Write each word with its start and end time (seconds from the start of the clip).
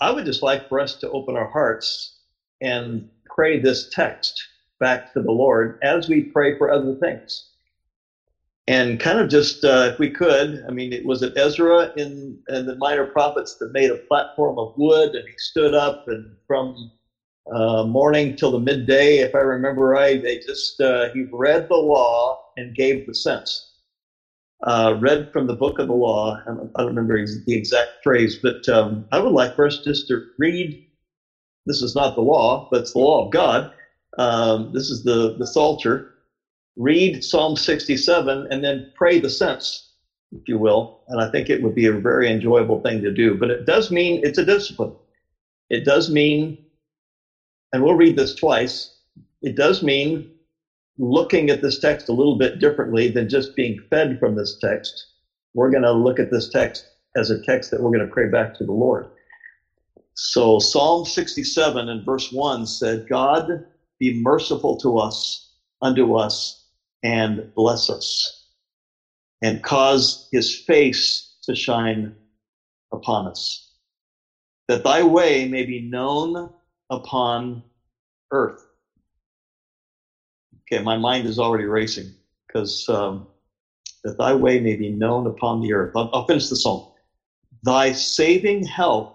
I 0.00 0.10
would 0.10 0.24
just 0.24 0.42
like 0.42 0.62
for 0.68 0.80
us 0.80 0.94
to 0.96 1.08
open 1.10 1.36
our 1.36 1.48
hearts 1.52 2.12
and 2.60 3.04
pray 3.26 3.58
this 3.58 3.86
text 3.90 4.48
back 4.80 5.04
to 5.14 5.20
the 5.22 5.32
Lord 5.32 5.74
as 5.82 6.08
we 6.08 6.22
pray 6.22 6.52
for 6.52 6.70
other 6.70 6.94
things. 6.94 7.44
And 8.68 8.98
kind 8.98 9.18
of 9.18 9.28
just, 9.28 9.64
uh, 9.64 9.88
if 9.90 9.98
we 9.98 10.10
could, 10.10 10.62
I 10.68 10.72
mean, 10.72 10.92
it 10.92 11.04
was 11.04 11.22
it 11.22 11.32
Ezra 11.36 11.88
in, 11.96 12.38
in 12.48 12.66
the 12.66 12.74
minor 12.76 13.06
prophets 13.06 13.56
that 13.60 13.72
made 13.72 13.90
a 13.90 13.96
platform 14.08 14.58
of 14.58 14.70
wood 14.76 15.14
and 15.14 15.26
he 15.26 15.34
stood 15.38 15.74
up 15.74 15.98
and 16.06 16.26
from 16.46 16.90
uh, 17.52 17.82
morning 17.82 18.34
till 18.34 18.50
the 18.50 18.58
midday, 18.58 19.18
if 19.18 19.34
I 19.34 19.38
remember 19.38 19.82
right, 19.86 20.20
they 20.20 20.38
just, 20.38 20.80
uh, 20.82 21.08
he 21.12 21.24
read 21.32 21.66
the 21.68 21.76
law 21.76 22.36
and 22.58 22.74
gave 22.74 23.04
the 23.06 23.14
sense. 23.14 23.67
Uh, 24.66 24.94
read 24.96 25.24
from 25.32 25.46
the 25.46 25.54
book 25.54 25.78
of 25.78 25.86
the 25.86 25.92
law. 25.92 26.36
I 26.46 26.52
don't, 26.52 26.88
remember 26.88 27.24
the 27.46 27.54
exact 27.54 27.90
phrase, 28.02 28.38
but 28.42 28.56
um, 28.68 29.04
I 29.12 29.20
would 29.20 29.32
like 29.32 29.54
for 29.54 29.66
us 29.66 29.78
just 29.78 30.06
to 30.08 30.18
read. 30.36 30.76
This 31.66 31.80
is 31.82 31.94
not 31.94 32.14
the 32.14 32.22
law, 32.22 32.64
but 32.70 32.80
it's 32.80 32.92
the 32.92 32.98
law 32.98 33.20
of 33.20 33.30
God. 33.30 33.66
Um, 34.18 34.68
this 34.72 34.90
is 34.90 35.02
the, 35.02 35.32
the 35.36 35.46
Psalter. 35.46 36.02
Read 36.76 37.22
Psalm 37.22 37.56
67 37.56 38.46
and 38.50 38.64
then 38.64 38.84
pray 38.94 39.18
the 39.18 39.30
sense, 39.30 39.82
if 40.32 40.40
you 40.48 40.58
will. 40.58 40.90
And 41.08 41.20
I 41.20 41.26
think 41.26 41.50
it 41.50 41.60
would 41.60 41.74
be 41.74 41.86
a 41.86 41.92
very 41.92 42.28
enjoyable 42.30 42.78
thing 42.78 43.02
to 43.02 43.10
do. 43.10 43.34
But 43.34 43.50
it 43.50 43.64
does 43.64 43.90
mean 43.90 44.18
it's 44.22 44.38
a 44.38 44.44
discipline. 44.44 44.92
It 45.70 45.84
does 45.84 46.08
mean, 46.08 46.56
and 47.72 47.82
we'll 47.82 47.94
read 47.94 48.16
this 48.16 48.34
twice, 48.34 48.88
it 49.42 49.54
does 49.54 49.82
mean 49.82 50.26
looking 50.98 51.50
at 51.50 51.60
this 51.60 51.78
text 51.78 52.08
a 52.08 52.12
little 52.12 52.34
bit 52.34 52.58
differently 52.58 53.08
than 53.08 53.28
just 53.28 53.54
being 53.54 53.76
fed 53.90 54.18
from 54.18 54.34
this 54.34 54.54
text. 54.60 55.06
We're 55.54 55.70
going 55.70 55.82
to 55.84 55.92
look 55.92 56.18
at 56.18 56.30
this 56.30 56.48
text 56.48 56.84
as 57.16 57.30
a 57.30 57.36
text 57.38 57.70
that 57.70 57.80
we're 57.80 57.90
going 57.90 58.00
to 58.00 58.06
pray 58.06 58.26
back 58.26 58.52
to 58.54 58.64
the 58.64 58.72
Lord. 58.72 59.06
So 60.14 60.58
Psalm 60.58 61.04
67 61.04 61.88
and 61.88 62.04
verse 62.04 62.28
1 62.30 62.66
said, 62.66 63.04
God 63.08 63.44
be 63.98 64.12
merciful 64.12 64.76
to 64.76 64.98
us, 64.98 65.40
unto 65.80 66.14
us, 66.14 66.56
and 67.02 67.40
bless 67.54 67.88
us, 67.88 68.32
and 69.42 69.62
cause 69.62 70.18
his 70.32 70.52
face 70.66 71.24
to 71.44 71.54
shine 71.54 72.12
upon 72.92 73.26
us, 73.26 73.60
that 74.66 74.82
thy 74.82 75.02
way 75.02 75.44
may 75.44 75.62
be 75.62 75.80
known 75.80 76.48
upon 76.90 77.62
earth 78.32 78.67
Okay, 80.72 80.80
my 80.82 80.96
mind 80.96 81.26
is 81.26 81.38
already 81.38 81.66
racing 81.66 82.12
because 82.48 82.84
um, 82.88 83.24
that 84.04 84.16
thy 84.18 84.34
way 84.34 84.58
may 84.58 84.74
be 84.74 84.90
known 84.90 85.26
upon 85.26 85.60
the 85.60 85.72
earth. 85.72 85.90
I'll, 85.96 86.08
I'll 86.12 86.24
finish 86.24 86.48
the 86.48 86.56
psalm. 86.56 86.80
Thy 87.64 87.92
saving 87.92 88.64
help 88.64 89.08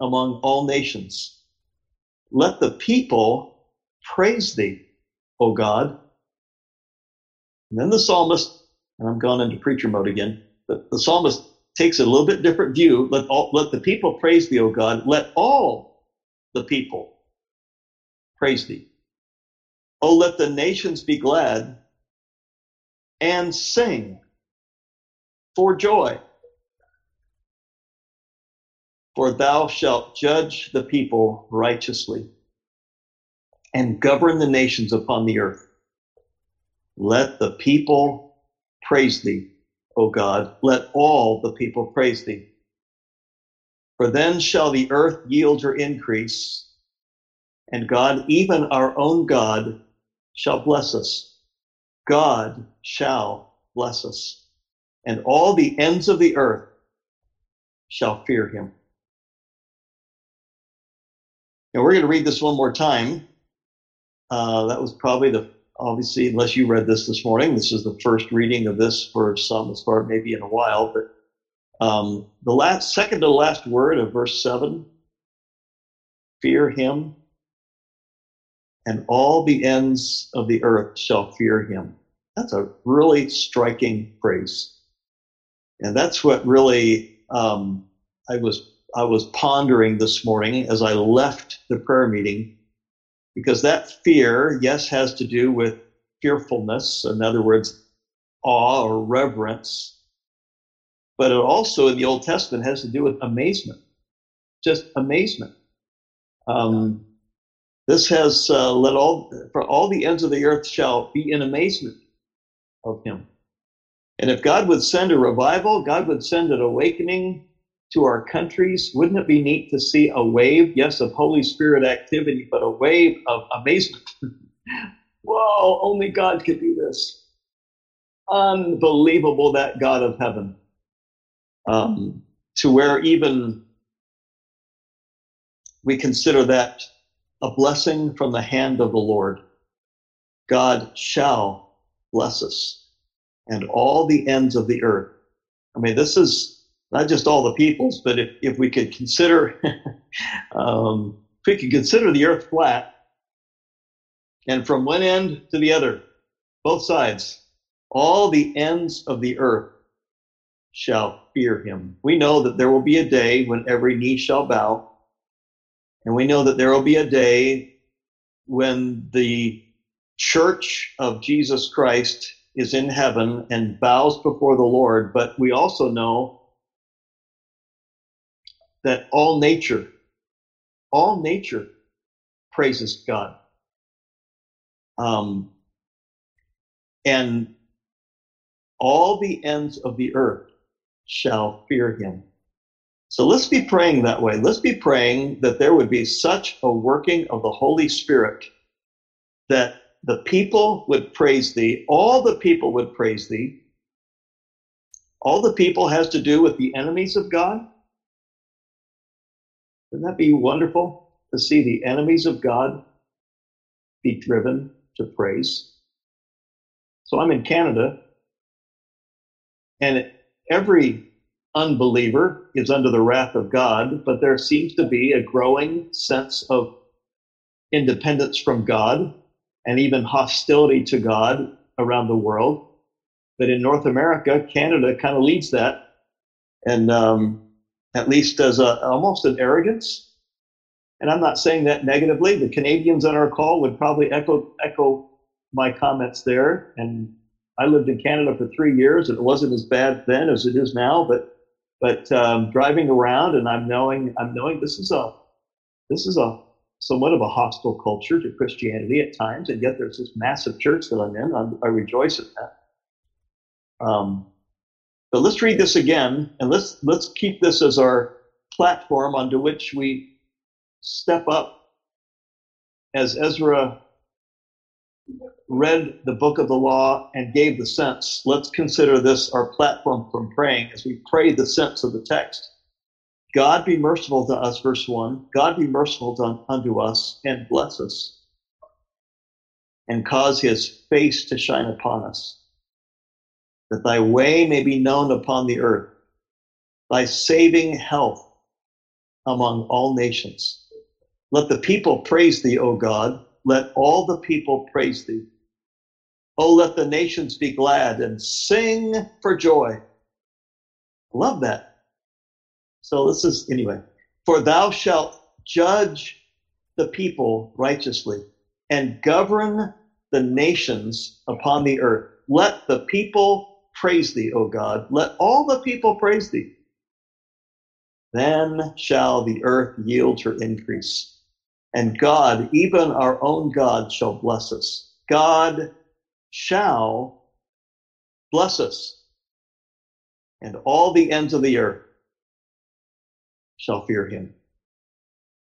among 0.00 0.36
all 0.42 0.64
nations. 0.64 1.32
Let 2.32 2.54
the 2.60 2.70
people 2.78 3.46
praise 4.04 4.52
thee, 4.52 4.78
O 5.40 5.52
God. 5.52 5.92
And 7.70 7.80
then 7.80 7.90
the 7.90 7.98
psalmist, 8.00 8.50
and 8.98 9.08
I'm 9.08 9.18
gone 9.18 9.40
into 9.40 9.58
preacher 9.58 9.88
mode 9.88 10.08
again, 10.08 10.36
but 10.68 10.78
the 10.92 10.98
psalmist 10.98 11.42
takes 11.76 11.98
a 12.00 12.04
little 12.04 12.24
bit 12.24 12.42
different 12.42 12.74
view. 12.74 13.08
Let 13.10 13.24
all, 13.28 13.48
let 13.52 13.70
the 13.70 13.80
people 13.80 14.12
praise 14.12 14.48
thee, 14.48 14.60
O 14.60 14.70
God. 14.70 15.00
Let 15.04 15.24
all 15.36 15.84
the 16.54 16.62
people 16.62 17.08
praise 18.36 18.64
thee. 18.66 18.82
Oh, 20.02 20.14
let 20.14 20.36
the 20.36 20.48
nations 20.48 21.02
be 21.02 21.16
glad 21.16 21.74
and 23.20 23.54
sing 23.54 24.18
for 25.56 25.74
joy. 25.74 26.18
For 29.16 29.30
thou 29.30 29.66
shalt 29.68 30.06
judge 30.14 30.70
the 30.72 30.82
people 30.82 31.44
righteously 31.50 32.28
and 33.74 34.00
govern 34.00 34.38
the 34.38 34.46
nations 34.46 34.92
upon 34.92 35.24
the 35.24 35.38
earth. 35.38 35.66
Let 36.96 37.30
the 37.40 37.50
people 37.58 38.22
praise 38.82 39.20
thee, 39.22 39.44
O 39.96 40.08
God. 40.08 40.48
Let 40.62 40.82
all 40.94 41.38
the 41.42 41.50
people 41.50 41.86
praise 41.94 42.22
thee. 42.26 42.42
For 43.96 44.08
then 44.08 44.40
shall 44.40 44.70
the 44.70 44.86
earth 44.90 45.16
yield 45.24 45.62
her 45.62 45.72
increase, 45.72 46.64
and 47.72 47.86
God, 47.86 48.20
even 48.26 48.64
our 48.70 48.92
own 48.96 49.26
God, 49.26 49.76
shall 50.38 50.58
bless 50.58 50.94
us. 50.94 51.26
God 52.08 52.64
shall 52.82 53.44
bless 53.74 54.04
us. 54.04 54.36
And 55.06 55.20
all 55.24 55.52
the 55.52 55.74
ends 55.78 56.08
of 56.08 56.18
the 56.18 56.36
earth 56.36 56.62
shall 57.88 58.20
fear 58.26 58.46
him. 58.46 58.70
Now 61.74 61.82
we're 61.82 61.92
going 61.92 62.02
to 62.02 62.08
read 62.08 62.24
this 62.24 62.40
one 62.42 62.56
more 62.56 62.70
time. 62.70 63.22
Uh, 64.30 64.66
that 64.66 64.80
was 64.80 64.92
probably 64.92 65.30
the, 65.30 65.42
obviously, 65.80 66.28
unless 66.28 66.56
you 66.56 66.66
read 66.66 66.86
this 66.86 67.06
this 67.06 67.24
morning, 67.24 67.54
this 67.54 67.72
is 67.72 67.82
the 67.82 67.94
first 68.02 68.30
reading 68.30 68.66
of 68.68 68.76
this 68.76 69.08
for 69.12 69.34
some 69.36 69.70
as 69.70 69.80
far 69.80 70.02
maybe 70.02 70.32
in 70.34 70.42
a 70.42 70.46
while, 70.48 70.90
but 70.92 71.04
um, 71.80 72.24
the 72.44 72.52
last, 72.52 72.92
second 72.94 73.20
to 73.22 73.30
last 73.30 73.66
word 73.66 73.98
of 73.98 74.12
verse 74.12 74.40
7 74.42 74.84
fear 76.42 76.68
him 76.70 77.12
and 78.88 79.00
all 79.06 79.42
the 79.42 79.64
ends 79.64 80.28
of 80.34 80.48
the 80.48 80.64
earth 80.64 80.88
shall 80.94 81.28
fear 81.36 81.62
him. 81.62 81.94
That's 82.36 82.54
a 82.54 82.64
really 82.86 83.26
striking 83.28 84.08
phrase. 84.22 84.70
And 85.80 85.94
that's 85.94 86.24
what 86.24 86.44
really 86.44 87.04
um, 87.30 87.82
I 88.30 88.38
was 88.38 88.62
I 88.96 89.04
was 89.04 89.26
pondering 89.34 89.98
this 89.98 90.24
morning 90.24 90.66
as 90.70 90.80
I 90.82 90.94
left 90.94 91.60
the 91.68 91.76
prayer 91.76 92.08
meeting, 92.08 92.46
because 93.34 93.60
that 93.62 93.82
fear, 94.04 94.56
yes, 94.60 94.88
has 94.88 95.12
to 95.14 95.26
do 95.26 95.52
with 95.52 95.74
fearfulness. 96.22 97.04
In 97.06 97.22
other 97.22 97.42
words, 97.42 97.74
awe 98.44 98.82
or 98.82 99.02
reverence. 99.04 99.94
But 101.18 101.32
it 101.32 101.36
also 101.36 101.88
in 101.88 101.96
the 101.96 102.06
Old 102.06 102.22
Testament 102.22 102.64
has 102.64 102.80
to 102.82 102.88
do 102.88 103.02
with 103.04 103.16
amazement, 103.20 103.78
just 104.64 104.84
amazement. 104.96 105.52
Um, 106.48 107.00
this 107.88 108.08
has 108.08 108.46
uh, 108.50 108.72
let 108.74 108.94
all 108.96 109.24
for 109.52 109.64
all 109.64 109.88
the 109.88 110.06
ends 110.06 110.24
of 110.24 110.30
the 110.32 110.46
earth 110.46 110.66
shall 110.66 111.08
be 111.14 111.32
in 111.32 111.42
amazement 111.42 111.96
of 112.84 112.98
him. 113.04 113.26
And 114.20 114.30
if 114.30 114.40
God 114.42 114.66
would 114.66 114.82
send 114.82 115.12
a 115.12 115.18
revival, 115.18 115.80
God 115.80 116.06
would 116.06 116.24
send 116.24 116.52
an 116.52 116.62
awakening 116.62 117.38
to 117.94 118.04
our 118.04 118.22
countries. 118.22 118.90
Wouldn't 118.94 119.18
it 119.18 119.26
be 119.26 119.40
neat 119.40 119.66
to 119.70 119.80
see 119.80 120.10
a 120.14 120.24
wave, 120.24 120.70
yes, 120.74 121.00
of 121.00 121.12
Holy 121.14 121.42
Spirit 121.44 121.84
activity, 121.84 122.48
but 122.50 122.62
a 122.62 122.70
wave 122.70 123.14
of 123.26 123.42
amazement? 123.52 124.04
Whoa, 125.22 125.78
only 125.82 126.08
God 126.08 126.44
could 126.44 126.58
do 126.58 126.74
this. 126.74 127.16
Unbelievable, 128.30 129.52
that 129.52 129.78
God 129.78 130.02
of 130.02 130.16
heaven. 130.20 130.54
Um, 131.68 132.22
to 132.56 132.70
where 132.70 132.98
even 132.98 133.58
we 135.84 135.96
consider 135.96 136.44
that 136.46 136.70
a 137.42 137.48
blessing 137.48 138.12
from 138.16 138.32
the 138.32 138.40
hand 138.42 138.80
of 138.80 138.90
the 138.90 138.98
Lord. 138.98 139.40
God 140.48 140.86
shall 140.94 141.60
bless 142.12 142.42
us 142.42 142.76
and 143.46 143.64
all 143.64 144.04
the 144.04 144.26
ends 144.26 144.54
of 144.54 144.66
the 144.66 144.82
earth. 144.82 145.06
I 145.76 145.80
mean, 145.80 145.94
this 145.94 146.16
is 146.16 146.50
not 146.90 147.08
just 147.08 147.26
all 147.26 147.42
the 147.42 147.52
peoples, 147.52 148.00
but 148.04 148.18
if, 148.18 148.28
if 148.40 148.58
we 148.58 148.68
could 148.68 148.90
consider, 148.90 149.52
um, 150.54 151.14
if 151.40 151.46
we 151.46 151.56
could 151.56 151.70
consider 151.70 152.10
the 152.10 152.24
earth 152.24 152.44
flat 152.50 152.84
and 154.48 154.66
from 154.66 154.84
one 154.84 155.02
end 155.02 155.38
to 155.50 155.58
the 155.58 155.72
other, 155.72 156.00
both 156.64 156.82
sides, 156.82 157.38
all 157.90 158.28
the 158.28 158.50
ends 158.54 159.02
of 159.06 159.20
the 159.20 159.36
earth 159.38 159.64
shall 160.72 161.16
fear 161.34 161.58
him. 161.58 161.94
We 162.02 162.16
know 162.16 162.40
that 162.40 162.56
there 162.56 162.70
will 162.70 162.80
be 162.80 162.98
a 162.98 163.04
day 163.04 163.42
when 163.42 163.62
every 163.66 163.94
knee 163.94 164.16
shall 164.16 164.42
bow 164.42 164.82
and 166.06 166.14
we 166.14 166.26
know 166.26 166.42
that 166.44 166.56
there 166.56 166.70
will 166.70 166.80
be 166.80 166.96
a 166.96 167.04
day 167.04 167.64
when 168.46 169.08
the 169.12 169.54
church 170.18 170.90
of 170.98 171.20
Jesus 171.20 171.68
Christ 171.68 172.34
is 172.56 172.74
in 172.74 172.88
heaven 172.88 173.42
and 173.50 173.78
bows 173.80 174.18
before 174.18 174.56
the 174.56 174.64
Lord, 174.64 175.10
but 175.12 175.32
we 175.36 175.52
also 175.52 175.88
know 175.88 176.30
that 178.84 179.02
all 179.12 179.38
nature, 179.38 179.86
all 180.92 181.16
nature 181.16 181.66
praises 182.52 182.98
God. 183.06 183.32
Um, 184.98 185.46
and 187.04 187.48
all 188.80 189.16
the 189.16 189.38
ends 189.44 189.78
of 189.78 189.96
the 189.96 190.14
earth 190.14 190.40
shall 191.06 191.56
fear 191.68 191.92
him. 191.98 192.24
So 193.08 193.26
let's 193.26 193.46
be 193.46 193.62
praying 193.62 194.02
that 194.02 194.22
way. 194.22 194.36
Let's 194.36 194.58
be 194.60 194.74
praying 194.74 195.36
that 195.40 195.58
there 195.58 195.74
would 195.74 195.90
be 195.90 196.04
such 196.04 196.56
a 196.62 196.70
working 196.72 197.24
of 197.30 197.42
the 197.42 197.52
Holy 197.52 197.88
Spirit 197.88 198.36
that 199.50 199.72
the 200.04 200.16
people 200.26 200.82
would 200.86 201.04
praise 201.14 201.52
thee, 201.54 201.78
all 201.88 202.20
the 202.20 202.34
people 202.36 202.72
would 202.74 202.92
praise 202.92 203.26
thee. 203.28 203.52
All 205.22 205.40
the 205.40 205.52
people 205.52 205.88
has 205.88 206.08
to 206.10 206.20
do 206.20 206.40
with 206.42 206.56
the 206.58 206.72
enemies 206.76 207.16
of 207.16 207.28
God, 207.28 207.58
Wouldn't 209.90 210.06
that 210.08 210.16
be 210.16 210.32
wonderful 210.32 210.94
to 211.32 211.38
see 211.38 211.62
the 211.62 211.82
enemies 211.84 212.26
of 212.26 212.40
God 212.40 212.78
be 214.02 214.16
driven 214.20 214.68
to 214.96 215.06
praise? 215.16 215.64
So 217.04 217.18
I'm 217.20 217.30
in 217.32 217.42
Canada, 217.42 217.94
and 219.80 220.04
every 220.50 221.00
unbeliever 221.58 222.36
is 222.54 222.70
under 222.70 222.90
the 222.90 223.02
wrath 223.02 223.34
of 223.34 223.50
God, 223.50 224.00
but 224.06 224.20
there 224.20 224.38
seems 224.38 224.72
to 224.74 224.84
be 224.84 225.12
a 225.12 225.20
growing 225.20 225.84
sense 225.92 226.44
of 226.50 226.68
independence 227.72 228.38
from 228.38 228.64
God 228.64 229.10
and 229.66 229.78
even 229.78 230.02
hostility 230.02 230.82
to 230.84 230.98
God 230.98 231.46
around 231.78 232.06
the 232.06 232.16
world. 232.16 232.58
But 233.38 233.50
in 233.50 233.60
North 233.62 233.86
America, 233.86 234.42
Canada 234.52 234.94
kind 234.94 235.16
of 235.16 235.22
leads 235.22 235.50
that, 235.50 235.76
and 236.66 236.90
um, 236.90 237.36
at 237.94 238.08
least 238.08 238.40
as 238.40 238.58
a, 238.58 238.76
almost 238.84 239.24
an 239.24 239.36
arrogance. 239.38 240.02
And 241.00 241.10
I'm 241.10 241.20
not 241.20 241.38
saying 241.38 241.64
that 241.64 241.82
negatively. 241.82 242.36
The 242.36 242.48
Canadians 242.48 243.04
on 243.04 243.16
our 243.16 243.28
call 243.28 243.60
would 243.60 243.76
probably 243.76 244.10
echo 244.10 244.44
echo 244.64 245.00
my 245.52 245.70
comments 245.70 246.22
there. 246.26 246.62
And 246.76 247.08
I 247.58 247.66
lived 247.66 247.88
in 247.88 247.98
Canada 247.98 248.34
for 248.36 248.46
three 248.54 248.74
years, 248.74 249.08
and 249.08 249.18
it 249.18 249.22
wasn't 249.22 249.52
as 249.54 249.64
bad 249.64 250.00
then 250.06 250.28
as 250.28 250.44
it 250.46 250.56
is 250.56 250.74
now. 250.74 251.04
But 251.04 251.22
but 251.80 252.00
um, 252.12 252.48
driving 252.48 252.88
around, 252.88 253.34
and 253.34 253.48
I'm 253.48 253.66
knowing 253.66 254.12
I'm 254.18 254.32
knowing 254.32 254.58
this 254.60 254.78
is 254.78 254.90
a 254.90 255.08
this 255.90 256.06
is 256.06 256.16
a 256.16 256.32
somewhat 256.80 257.12
of 257.12 257.20
a 257.20 257.28
hostile 257.28 257.74
culture 257.74 258.18
to 258.20 258.30
Christianity 258.32 259.00
at 259.00 259.12
times, 259.12 259.48
and 259.48 259.60
yet 259.62 259.74
there's 259.78 259.96
this 259.96 260.10
massive 260.16 260.58
church 260.58 260.88
that 260.90 260.98
I'm 260.98 261.14
in. 261.16 261.34
I'm, 261.34 261.54
i 261.62 261.68
rejoice 261.68 262.18
in 262.18 262.26
that. 262.36 263.86
Um, 263.86 264.24
but 265.12 265.20
let's 265.20 265.42
read 265.42 265.58
this 265.58 265.76
again, 265.76 266.28
and 266.40 266.50
let's 266.50 266.76
let's 266.82 267.10
keep 267.14 267.38
this 267.40 267.62
as 267.62 267.78
our 267.78 268.08
platform 268.54 269.14
onto 269.14 269.38
which 269.38 269.72
we 269.74 270.02
step 270.80 271.22
up 271.28 271.48
as 272.94 273.16
Ezra 273.16 273.76
read 275.48 275.88
the 276.04 276.14
book 276.14 276.38
of 276.38 276.48
the 276.48 276.56
law 276.56 277.00
and 277.14 277.32
gave 277.32 277.56
the 277.56 277.66
sense. 277.66 278.22
Let's 278.24 278.48
consider 278.50 279.00
this 279.00 279.28
our 279.32 279.46
platform 279.56 280.04
from 280.10 280.28
praying 280.34 280.68
as 280.74 280.84
we 280.84 280.96
pray 281.10 281.32
the 281.32 281.46
sense 281.46 281.84
of 281.84 281.92
the 281.92 282.00
text. 282.06 282.50
God 283.34 283.64
be 283.64 283.76
merciful 283.76 284.24
to 284.26 284.34
us, 284.36 284.60
verse 284.62 284.84
1. 284.86 285.20
God 285.34 285.56
be 285.56 285.68
merciful 285.68 286.14
to, 286.16 286.34
unto 286.48 286.80
us 286.80 287.16
and 287.24 287.46
bless 287.48 287.80
us 287.80 288.12
and 289.88 290.04
cause 290.04 290.40
his 290.40 290.70
face 290.90 291.24
to 291.24 291.38
shine 291.38 291.66
upon 291.66 292.04
us 292.04 292.34
that 293.70 293.82
thy 293.84 294.00
way 294.00 294.44
may 294.44 294.60
be 294.60 294.78
known 294.78 295.10
upon 295.10 295.46
the 295.46 295.60
earth, 295.60 295.84
thy 296.90 297.04
saving 297.04 297.74
health 297.74 298.20
among 299.26 299.62
all 299.68 299.94
nations. 299.94 300.58
Let 301.32 301.48
the 301.48 301.58
people 301.58 301.98
praise 301.98 302.40
thee, 302.42 302.58
O 302.58 302.74
God. 302.74 303.18
Let 303.44 303.66
all 303.74 304.04
the 304.04 304.18
people 304.18 304.64
praise 304.72 305.04
thee. 305.06 305.22
Oh, 306.38 306.52
let 306.54 306.74
the 306.76 306.86
nations 306.86 307.36
be 307.36 307.52
glad 307.52 307.98
and 308.00 308.20
sing 308.20 308.94
for 309.22 309.34
joy. 309.34 309.76
Love 311.14 311.40
that. 311.40 311.60
So 312.82 313.08
this 313.08 313.24
is, 313.24 313.44
anyway, 313.50 313.78
for 314.26 314.40
thou 314.40 314.70
shalt 314.70 315.16
judge 315.46 316.16
the 316.76 316.86
people 316.86 317.48
righteously 317.56 318.24
and 318.70 319.00
govern 319.02 319.68
the 320.12 320.20
nations 320.20 321.12
upon 321.28 321.64
the 321.64 321.80
earth. 321.80 322.02
Let 322.28 322.54
the 322.68 322.80
people 322.88 323.44
praise 323.74 324.12
thee, 324.12 324.32
O 324.32 324.46
God. 324.46 324.84
Let 324.90 325.10
all 325.18 325.44
the 325.44 325.58
people 325.58 325.94
praise 325.94 326.28
thee. 326.30 326.46
Then 328.12 328.60
shall 328.76 329.22
the 329.22 329.40
earth 329.44 329.70
yield 329.76 330.20
her 330.22 330.34
increase. 330.40 331.06
And 331.74 331.96
God, 331.98 332.48
even 332.52 332.90
our 332.92 333.16
own 333.20 333.50
God, 333.50 333.90
shall 333.92 334.12
bless 334.14 334.52
us. 334.52 334.84
God 335.08 335.68
shall 336.30 337.14
bless 338.32 338.60
us. 338.60 338.94
And 340.42 340.56
all 340.64 340.92
the 340.92 341.10
ends 341.12 341.34
of 341.34 341.42
the 341.42 341.58
earth 341.58 341.78
shall 343.58 343.80
fear 343.82 344.06
him. 344.06 344.30